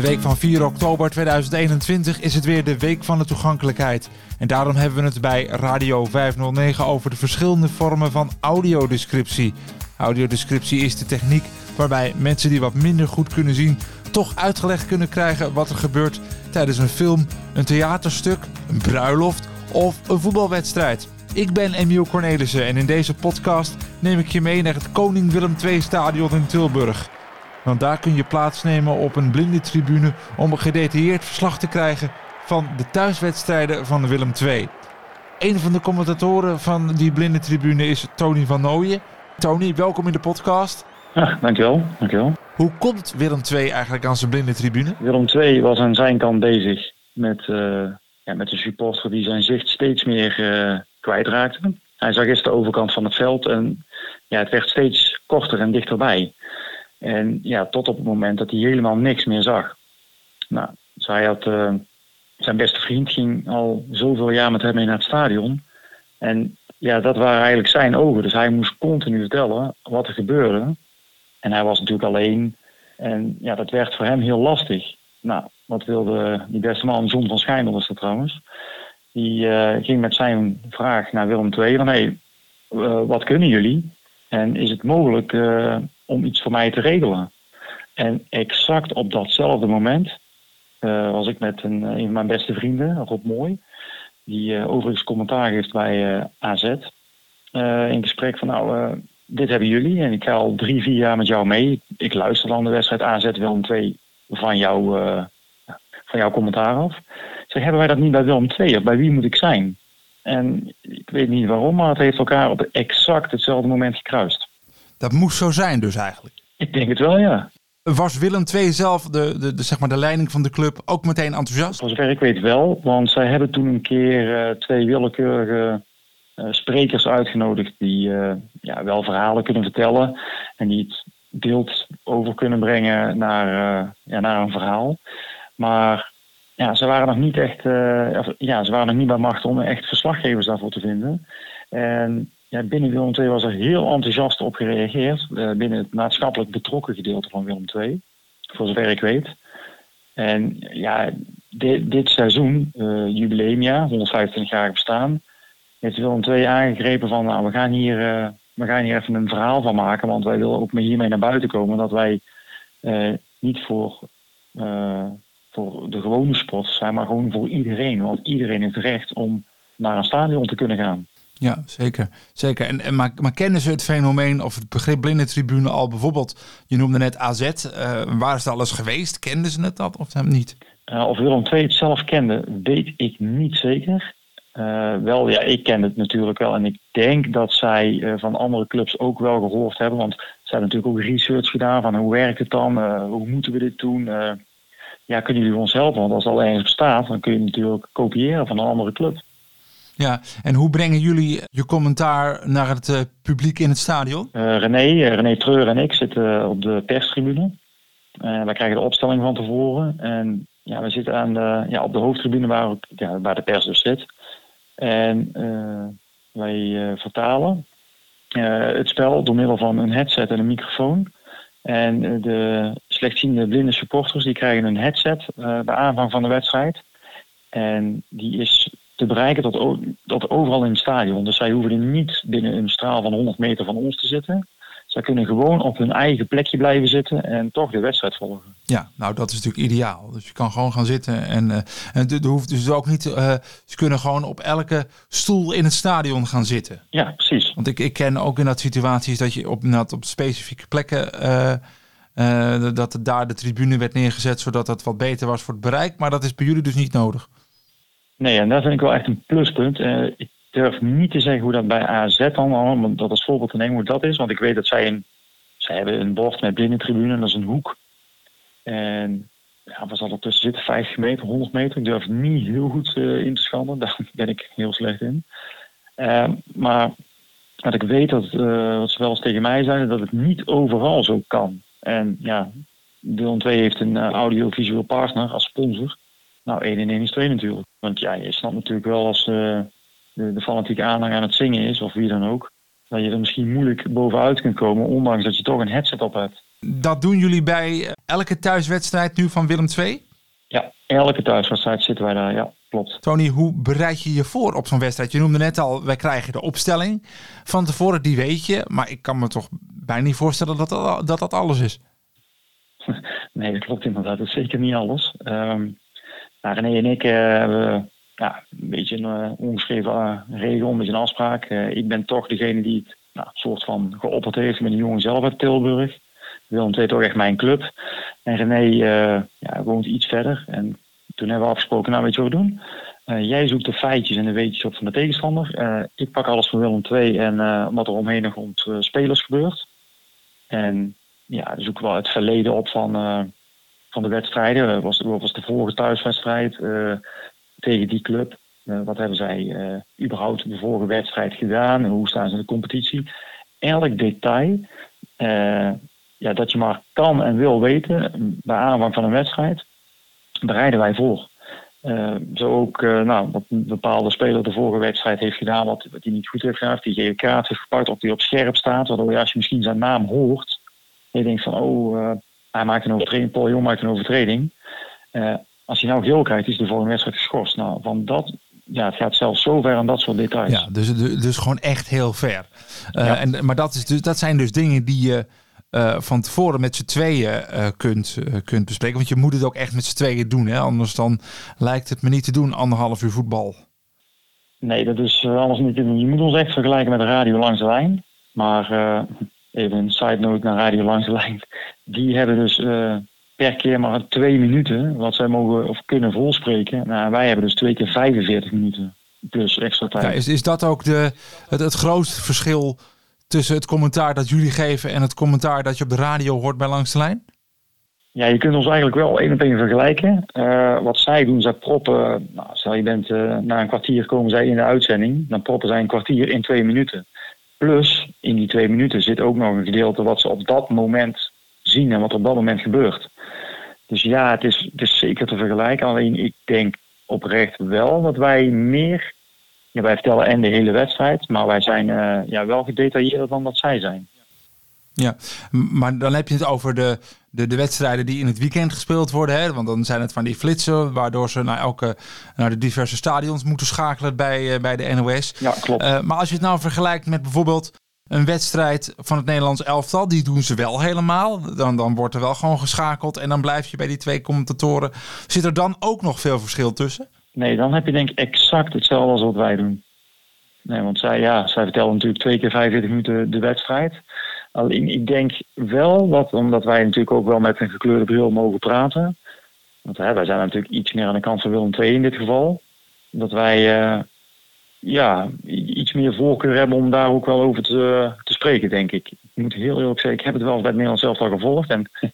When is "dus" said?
68.22-68.32, 115.80-115.96, 213.64-213.80, 231.24-231.36, 240.12-240.26, 242.48-242.70, 256.62-256.74, 380.72-380.96, 381.20-381.36, 383.84-384.00, 384.36-384.52, 402.36-402.56, 407.44-407.54, 433.86-434.02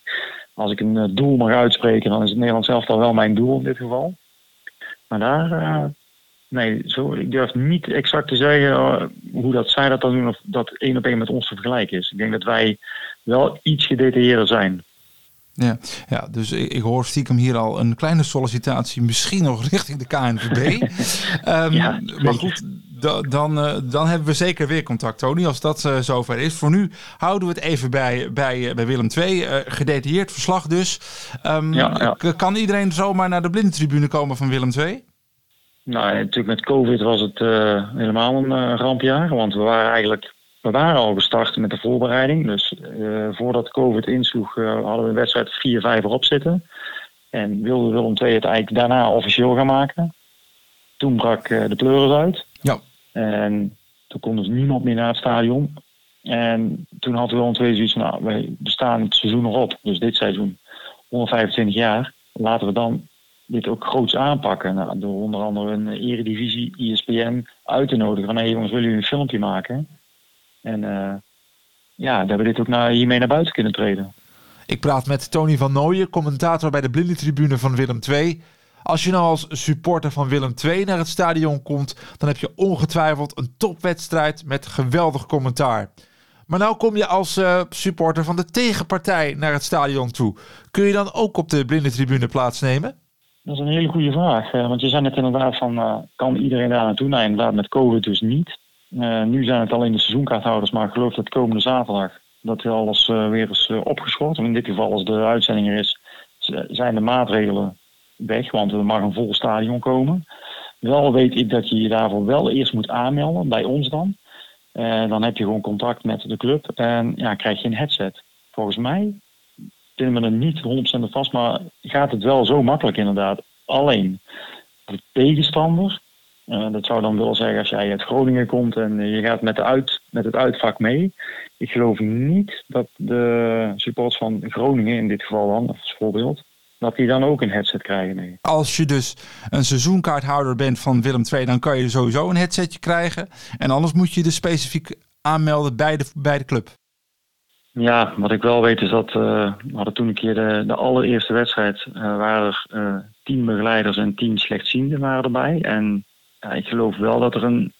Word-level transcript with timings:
als 0.54 0.72
ik 0.72 0.80
een 0.80 0.96
eh, 0.96 1.08
doel 1.10 1.36
mag 1.36 1.52
uitspreken, 1.52 2.10
dan 2.10 2.22
is 2.22 2.28
het 2.28 2.38
Nederlands 2.38 2.68
elftal 2.68 2.98
wel 2.98 3.14
mijn 3.14 3.34
doel 3.34 3.58
in 3.58 3.64
dit 3.64 3.76
geval. 3.76 4.14
Maar 5.08 5.18
daar, 5.18 5.62
uh, 5.62 5.84
nee, 6.48 6.82
zo, 6.84 7.12
ik 7.12 7.30
durf 7.30 7.54
niet 7.54 7.88
exact 7.88 8.28
te 8.28 8.36
zeggen 8.36 8.70
uh, 8.70 9.02
hoe 9.32 9.52
dat 9.52 9.70
zij 9.70 9.88
dat 9.88 10.00
dan 10.00 10.12
doen 10.12 10.28
of 10.28 10.40
dat 10.42 10.76
één 10.78 10.96
op 10.96 11.04
één 11.04 11.18
met 11.18 11.28
ons 11.28 11.48
te 11.48 11.54
vergelijken 11.54 11.98
is. 11.98 12.10
Ik 12.10 12.18
denk 12.18 12.32
dat 12.32 12.42
wij 12.42 12.78
wel 13.22 13.58
iets 13.62 13.86
gedetailleerder 13.86 14.46
zijn. 14.46 14.84
Ja, 15.56 15.78
ja, 16.08 16.28
dus 16.30 16.52
ik, 16.52 16.72
ik, 16.72 16.82
hoor 16.82 17.04
stiekem 17.04 17.36
hier 17.36 17.56
al 17.56 17.80
een 17.80 17.94
kleine 17.94 18.22
sollicitatie, 18.22 19.02
misschien 19.02 19.42
nog 19.42 19.68
richting 19.70 19.98
de 19.98 20.06
KNVB. 20.06 20.82
um, 21.48 21.72
ja, 21.82 22.00
maar 22.22 22.34
goed, 22.34 22.62
dan, 23.28 23.58
uh, 23.58 23.74
dan 23.82 24.06
hebben 24.06 24.26
we 24.26 24.32
zeker 24.32 24.66
weer 24.66 24.82
contact, 24.82 25.18
Tony, 25.18 25.46
als 25.46 25.60
dat 25.60 25.84
uh, 25.86 25.98
zover 25.98 26.38
is. 26.38 26.54
Voor 26.54 26.70
nu 26.70 26.90
houden 27.16 27.48
we 27.48 27.54
het 27.54 27.62
even 27.62 27.90
bij, 27.90 28.28
bij, 28.32 28.72
bij 28.74 28.86
Willem 28.86 29.08
II. 29.16 29.42
Uh, 29.42 29.56
gedetailleerd 29.66 30.32
verslag 30.32 30.66
dus. 30.66 31.00
Um, 31.46 31.72
ja, 31.72 32.16
ja. 32.18 32.32
Kan 32.36 32.54
iedereen 32.54 32.92
zomaar 32.92 33.28
naar 33.28 33.42
de 33.42 33.50
blindentribune 33.50 34.08
komen 34.08 34.36
van 34.36 34.48
Willem 34.48 34.70
II? 34.78 35.04
Nou, 35.84 36.14
natuurlijk 36.14 36.46
met 36.46 36.64
COVID 36.64 37.00
was 37.00 37.20
het 37.20 37.38
helemaal 37.96 38.34
een 38.34 38.76
rampjaar. 38.76 39.28
Want 39.28 39.54
we 39.54 39.60
waren 39.60 39.92
eigenlijk 39.92 40.34
we 40.60 40.70
waren 40.70 41.00
al 41.00 41.14
gestart 41.14 41.56
met 41.56 41.70
de 41.70 41.78
voorbereiding. 41.78 42.46
Dus 42.46 42.74
voordat 43.30 43.70
COVID 43.70 44.06
insloeg 44.06 44.54
hadden 44.54 45.02
we 45.02 45.08
een 45.08 45.14
wedstrijd 45.14 45.50
4-5 46.00 46.04
erop 46.04 46.24
zitten. 46.24 46.64
En 47.30 47.62
wilde 47.62 47.92
Willem 47.92 48.14
II 48.16 48.34
het 48.34 48.44
eigenlijk 48.44 48.76
daarna 48.76 49.10
officieel 49.10 49.54
gaan 49.54 49.66
maken. 49.66 50.14
Toen 50.96 51.16
brak 51.16 51.48
de 51.48 51.76
pleuris 51.76 52.16
uit. 52.16 52.46
Ja. 52.60 52.78
En 53.14 53.76
toen 54.06 54.20
kon 54.20 54.36
dus 54.36 54.48
niemand 54.48 54.84
meer 54.84 54.94
naar 54.94 55.08
het 55.08 55.16
stadion. 55.16 55.74
En 56.22 56.86
toen 56.98 57.14
hadden 57.14 57.36
we 57.36 57.42
wel 57.42 57.52
twee 57.52 57.74
zoiets 57.74 57.94
nou, 57.94 58.24
wij 58.24 58.54
bestaan 58.58 59.02
het 59.02 59.14
seizoen 59.14 59.42
nog 59.42 59.56
op. 59.56 59.78
Dus 59.82 59.98
dit 59.98 60.16
seizoen, 60.16 60.58
125 61.08 61.74
jaar. 61.74 62.14
Laten 62.32 62.66
we 62.66 62.72
dan 62.72 63.08
dit 63.46 63.68
ook 63.68 63.84
groots 63.84 64.16
aanpakken. 64.16 64.74
Nou, 64.74 64.98
door 64.98 65.22
onder 65.22 65.40
andere 65.40 65.72
een 65.72 65.88
eredivisie, 65.88 66.76
ESPN 66.76 67.46
uit 67.64 67.88
te 67.88 67.96
nodigen. 67.96 68.26
Van, 68.26 68.36
hé 68.36 68.44
jongens, 68.44 68.70
willen 68.70 68.84
jullie 68.84 69.02
een 69.02 69.08
filmpje 69.08 69.38
maken? 69.38 69.88
En 70.62 70.82
uh, 70.82 71.14
ja, 71.94 72.24
dat 72.24 72.38
we 72.38 72.44
dit 72.44 72.60
ook 72.60 72.90
hiermee 72.90 73.18
naar 73.18 73.28
buiten 73.28 73.52
kunnen 73.52 73.72
treden. 73.72 74.12
Ik 74.66 74.80
praat 74.80 75.06
met 75.06 75.30
Tony 75.30 75.56
van 75.56 75.72
Nooijen, 75.72 76.10
commentator 76.10 76.70
bij 76.70 76.80
de 76.80 76.90
Blindentribune 76.90 77.58
van 77.58 77.76
Willem 77.76 77.98
II. 78.08 78.42
Als 78.86 79.04
je 79.04 79.10
nou 79.10 79.24
als 79.24 79.46
supporter 79.48 80.10
van 80.10 80.28
Willem 80.28 80.54
II 80.64 80.84
naar 80.84 80.98
het 80.98 81.08
stadion 81.08 81.62
komt, 81.62 82.14
dan 82.16 82.28
heb 82.28 82.38
je 82.38 82.52
ongetwijfeld 82.56 83.38
een 83.38 83.54
topwedstrijd 83.58 84.44
met 84.46 84.66
geweldig 84.66 85.26
commentaar. 85.26 85.92
Maar 86.46 86.58
nou 86.58 86.76
kom 86.76 86.96
je 86.96 87.06
als 87.06 87.38
uh, 87.38 87.60
supporter 87.68 88.24
van 88.24 88.36
de 88.36 88.44
tegenpartij 88.44 89.34
naar 89.38 89.52
het 89.52 89.62
stadion 89.62 90.10
toe. 90.10 90.36
Kun 90.70 90.84
je 90.84 90.92
dan 90.92 91.12
ook 91.12 91.36
op 91.36 91.48
de 91.50 91.64
blinde 91.64 91.90
tribune 91.90 92.26
plaatsnemen? 92.26 92.94
Dat 93.42 93.54
is 93.54 93.60
een 93.60 93.66
hele 93.66 93.88
goede 93.88 94.12
vraag. 94.12 94.52
Want 94.52 94.80
je 94.80 94.88
zei 94.88 95.02
net 95.02 95.16
inderdaad 95.16 95.58
van, 95.58 95.78
uh, 95.78 95.96
kan 96.16 96.36
iedereen 96.36 96.68
daar 96.68 96.84
naartoe? 96.84 97.08
Nou, 97.08 97.22
inderdaad 97.24 97.54
met 97.54 97.68
COVID 97.68 98.02
dus 98.02 98.20
niet. 98.20 98.58
nu 99.24 99.44
zijn 99.44 99.60
het 99.60 99.72
alleen 99.72 99.92
de 99.92 99.98
seizoenkaarthouders, 99.98 100.70
maar 100.70 100.86
ik 100.86 100.92
geloof 100.92 101.14
dat 101.14 101.28
komende 101.28 101.60
zaterdag 101.60 102.12
dat 102.42 102.66
alles 102.66 103.06
weer 103.06 103.50
is 103.50 103.70
opgeschort. 103.84 104.38
In 104.38 104.54
dit 104.54 104.66
geval, 104.66 104.92
als 104.92 105.04
de 105.04 105.24
uitzending 105.24 105.68
er 105.68 105.78
is, 105.78 105.98
zijn 106.68 106.94
de 106.94 107.00
maatregelen 107.00 107.78
weg, 108.26 108.50
want 108.50 108.72
er 108.72 108.84
mag 108.84 109.02
een 109.02 109.12
vol 109.12 109.34
stadion 109.34 109.78
komen. 109.78 110.24
Wel 110.78 111.12
weet 111.12 111.36
ik 111.36 111.50
dat 111.50 111.68
je 111.68 111.76
je 111.76 111.88
daarvoor 111.88 112.24
wel 112.24 112.50
eerst 112.50 112.72
moet 112.72 112.88
aanmelden, 112.88 113.48
bij 113.48 113.64
ons 113.64 113.88
dan. 113.88 114.16
Uh, 114.72 115.08
dan 115.08 115.22
heb 115.22 115.36
je 115.36 115.44
gewoon 115.44 115.60
contact 115.60 116.04
met 116.04 116.20
de 116.20 116.36
club 116.36 116.68
en 116.74 117.12
ja, 117.16 117.34
krijg 117.34 117.60
je 117.60 117.66
een 117.66 117.76
headset. 117.76 118.22
Volgens 118.50 118.76
mij 118.76 119.14
vinden 119.96 120.22
we 120.22 120.28
er 120.28 120.32
niet 120.32 121.08
100% 121.08 121.10
vast, 121.10 121.32
maar 121.32 121.60
gaat 121.82 122.10
het 122.10 122.22
wel 122.22 122.46
zo 122.46 122.62
makkelijk 122.62 122.96
inderdaad. 122.96 123.42
Alleen 123.64 124.20
de 124.84 125.00
tegenstander, 125.12 126.00
uh, 126.46 126.72
dat 126.72 126.86
zou 126.86 127.00
dan 127.00 127.16
willen 127.16 127.34
zeggen 127.34 127.58
als 127.58 127.68
jij 127.68 127.90
uit 127.90 128.02
Groningen 128.02 128.46
komt 128.46 128.76
en 128.76 129.06
je 129.06 129.22
gaat 129.22 129.42
met, 129.42 129.56
de 129.56 129.62
uit, 129.62 130.00
met 130.10 130.24
het 130.24 130.34
uitvak 130.34 130.78
mee. 130.78 131.14
Ik 131.56 131.70
geloof 131.70 131.98
niet 131.98 132.64
dat 132.66 132.88
de 132.96 133.72
supporters 133.76 134.18
van 134.18 134.42
Groningen 134.48 134.96
in 134.96 135.08
dit 135.08 135.22
geval 135.22 135.48
dan, 135.48 135.68
als 135.68 135.94
voorbeeld, 135.98 136.42
dat 136.84 136.96
die 136.96 137.06
dan 137.06 137.24
ook 137.24 137.42
een 137.42 137.50
headset 137.50 137.82
krijgen. 137.82 138.16
Nee. 138.16 138.38
Als 138.40 138.76
je 138.76 138.84
dus 138.84 139.16
een 139.50 139.64
seizoenkaarthouder 139.64 140.56
bent 140.56 140.78
van 140.78 141.02
Willem 141.02 141.22
II, 141.32 141.44
dan 141.44 141.58
kan 141.58 141.78
je 141.78 141.88
sowieso 141.88 142.30
een 142.30 142.36
headsetje 142.36 142.78
krijgen. 142.78 143.28
En 143.58 143.70
anders 143.70 143.92
moet 143.92 144.12
je 144.12 144.22
dus 144.22 144.34
specifiek 144.34 144.94
aanmelden 145.20 145.76
bij 145.76 145.96
de, 145.96 146.04
bij 146.14 146.38
de 146.38 146.44
club. 146.44 146.68
Ja, 147.72 148.14
wat 148.16 148.32
ik 148.32 148.42
wel 148.42 148.62
weet 148.62 148.80
is 148.80 148.90
dat 148.90 149.08
uh, 149.08 149.52
we 149.66 149.74
hadden 149.74 149.94
toen 149.94 150.08
een 150.08 150.14
keer 150.14 150.34
de, 150.34 150.64
de 150.66 150.74
allereerste 150.74 151.32
wedstrijd. 151.32 151.86
Uh, 151.88 152.02
waren 152.02 152.46
er 152.46 152.66
uh, 152.74 152.96
tien 153.22 153.44
begeleiders 153.44 153.96
en 153.96 154.14
tien 154.14 154.38
slechtzienden 154.38 155.00
waren 155.00 155.24
erbij. 155.24 155.62
En 155.62 156.04
ik 156.52 156.66
geloof 156.66 156.96
wel 156.96 157.20
dat 157.20 157.34
er 157.34 157.44
een, 157.44 157.72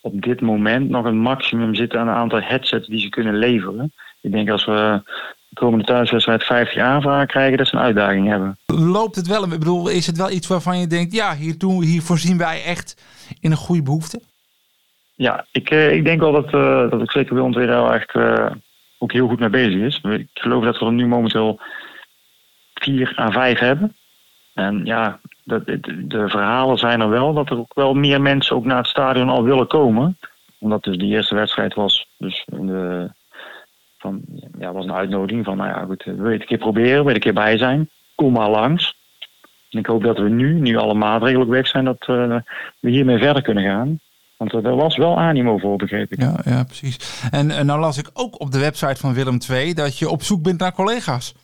op 0.00 0.22
dit 0.22 0.40
moment 0.40 0.88
nog 0.88 1.04
een 1.04 1.18
maximum 1.18 1.74
zit 1.74 1.96
aan 1.96 2.08
een 2.08 2.14
aantal 2.14 2.40
headsets 2.40 2.88
die 2.88 3.00
ze 3.00 3.08
kunnen 3.08 3.38
leveren. 3.38 3.92
Ik 4.20 4.32
denk 4.32 4.50
als 4.50 4.64
we 4.64 5.02
komende 5.52 5.84
thuiswedstrijd 5.84 6.44
50 6.44 6.82
aanvragen 6.82 7.26
krijgen, 7.26 7.58
dat 7.58 7.66
ze 7.66 7.74
een 7.74 7.82
uitdaging 7.82 8.28
hebben. 8.28 8.58
Loopt 8.66 9.16
het 9.16 9.26
wel? 9.26 9.44
Ik 9.44 9.50
bedoel, 9.50 9.88
is 9.88 10.06
het 10.06 10.16
wel 10.16 10.30
iets 10.30 10.46
waarvan 10.46 10.78
je 10.78 10.86
denkt, 10.86 11.12
ja, 11.12 11.36
hier, 11.36 11.58
doen, 11.58 11.82
hier 11.82 12.02
voorzien 12.02 12.38
wij 12.38 12.64
echt 12.64 13.02
in 13.40 13.50
een 13.50 13.56
goede 13.56 13.82
behoefte? 13.82 14.20
Ja, 15.14 15.46
ik, 15.52 15.70
eh, 15.70 15.92
ik 15.92 16.04
denk 16.04 16.20
wel 16.20 16.32
dat, 16.32 16.54
uh, 16.54 16.90
dat 16.90 17.02
ik 17.02 17.10
zeker 17.10 17.34
bij 17.34 17.42
ons 17.42 17.56
weer 17.56 17.92
echt 17.92 18.14
uh, 18.14 18.50
ook 18.98 19.12
heel 19.12 19.28
goed 19.28 19.38
mee 19.38 19.48
bezig 19.48 19.80
is. 19.80 20.00
Ik 20.02 20.28
geloof 20.34 20.64
dat 20.64 20.78
we 20.78 20.84
er 20.84 20.92
nu 20.92 21.06
momenteel 21.06 21.60
vier 22.74 23.14
à 23.18 23.30
vijf 23.30 23.58
hebben. 23.58 23.96
En 24.54 24.84
ja, 24.84 25.20
dat, 25.44 25.66
de 25.66 26.24
verhalen 26.28 26.78
zijn 26.78 27.00
er 27.00 27.08
wel 27.08 27.34
dat 27.34 27.50
er 27.50 27.58
ook 27.58 27.74
wel 27.74 27.94
meer 27.94 28.20
mensen 28.20 28.56
ook 28.56 28.64
naar 28.64 28.76
het 28.76 28.86
stadion 28.86 29.28
al 29.28 29.42
willen 29.42 29.66
komen. 29.66 30.18
Omdat 30.58 30.82
dus 30.82 30.96
de 30.96 31.04
eerste 31.04 31.34
wedstrijd 31.34 31.74
was. 31.74 32.08
Dus 32.18 32.44
de, 32.46 33.10
van, 33.98 34.22
ja, 34.58 34.72
was 34.72 34.84
een 34.84 34.92
uitnodiging 34.92 35.44
van, 35.44 35.56
nou 35.56 35.68
ja, 35.68 35.84
goed, 35.84 36.04
wil 36.04 36.26
je 36.26 36.32
het 36.32 36.40
een 36.40 36.46
keer 36.46 36.58
proberen, 36.58 36.96
wil 36.96 37.08
je 37.08 37.14
een 37.14 37.20
keer 37.20 37.32
bij 37.32 37.58
zijn, 37.58 37.90
kom 38.14 38.32
maar 38.32 38.50
langs. 38.50 38.94
En 39.70 39.78
ik 39.78 39.86
hoop 39.86 40.02
dat 40.02 40.18
we 40.18 40.28
nu, 40.28 40.60
nu 40.60 40.76
alle 40.76 40.94
maatregelen 40.94 41.48
weg 41.48 41.66
zijn, 41.66 41.84
dat 41.84 42.06
uh, 42.10 42.36
we 42.80 42.90
hiermee 42.90 43.18
verder 43.18 43.42
kunnen 43.42 43.64
gaan. 43.64 44.00
Want 44.36 44.52
er 44.52 44.76
was 44.76 44.96
wel 44.96 45.18
animo 45.18 45.58
voor, 45.58 45.76
begreep 45.76 46.12
ik. 46.12 46.20
Ja, 46.20 46.40
ja 46.44 46.64
precies. 46.64 47.22
En, 47.30 47.50
en 47.50 47.66
nou 47.66 47.80
las 47.80 47.98
ik 47.98 48.10
ook 48.12 48.40
op 48.40 48.50
de 48.50 48.58
website 48.58 49.00
van 49.00 49.14
Willem 49.14 49.38
II 49.50 49.74
dat 49.74 49.98
je 49.98 50.08
op 50.08 50.22
zoek 50.22 50.42
bent 50.42 50.60
naar 50.60 50.72
collega's. 50.72 51.34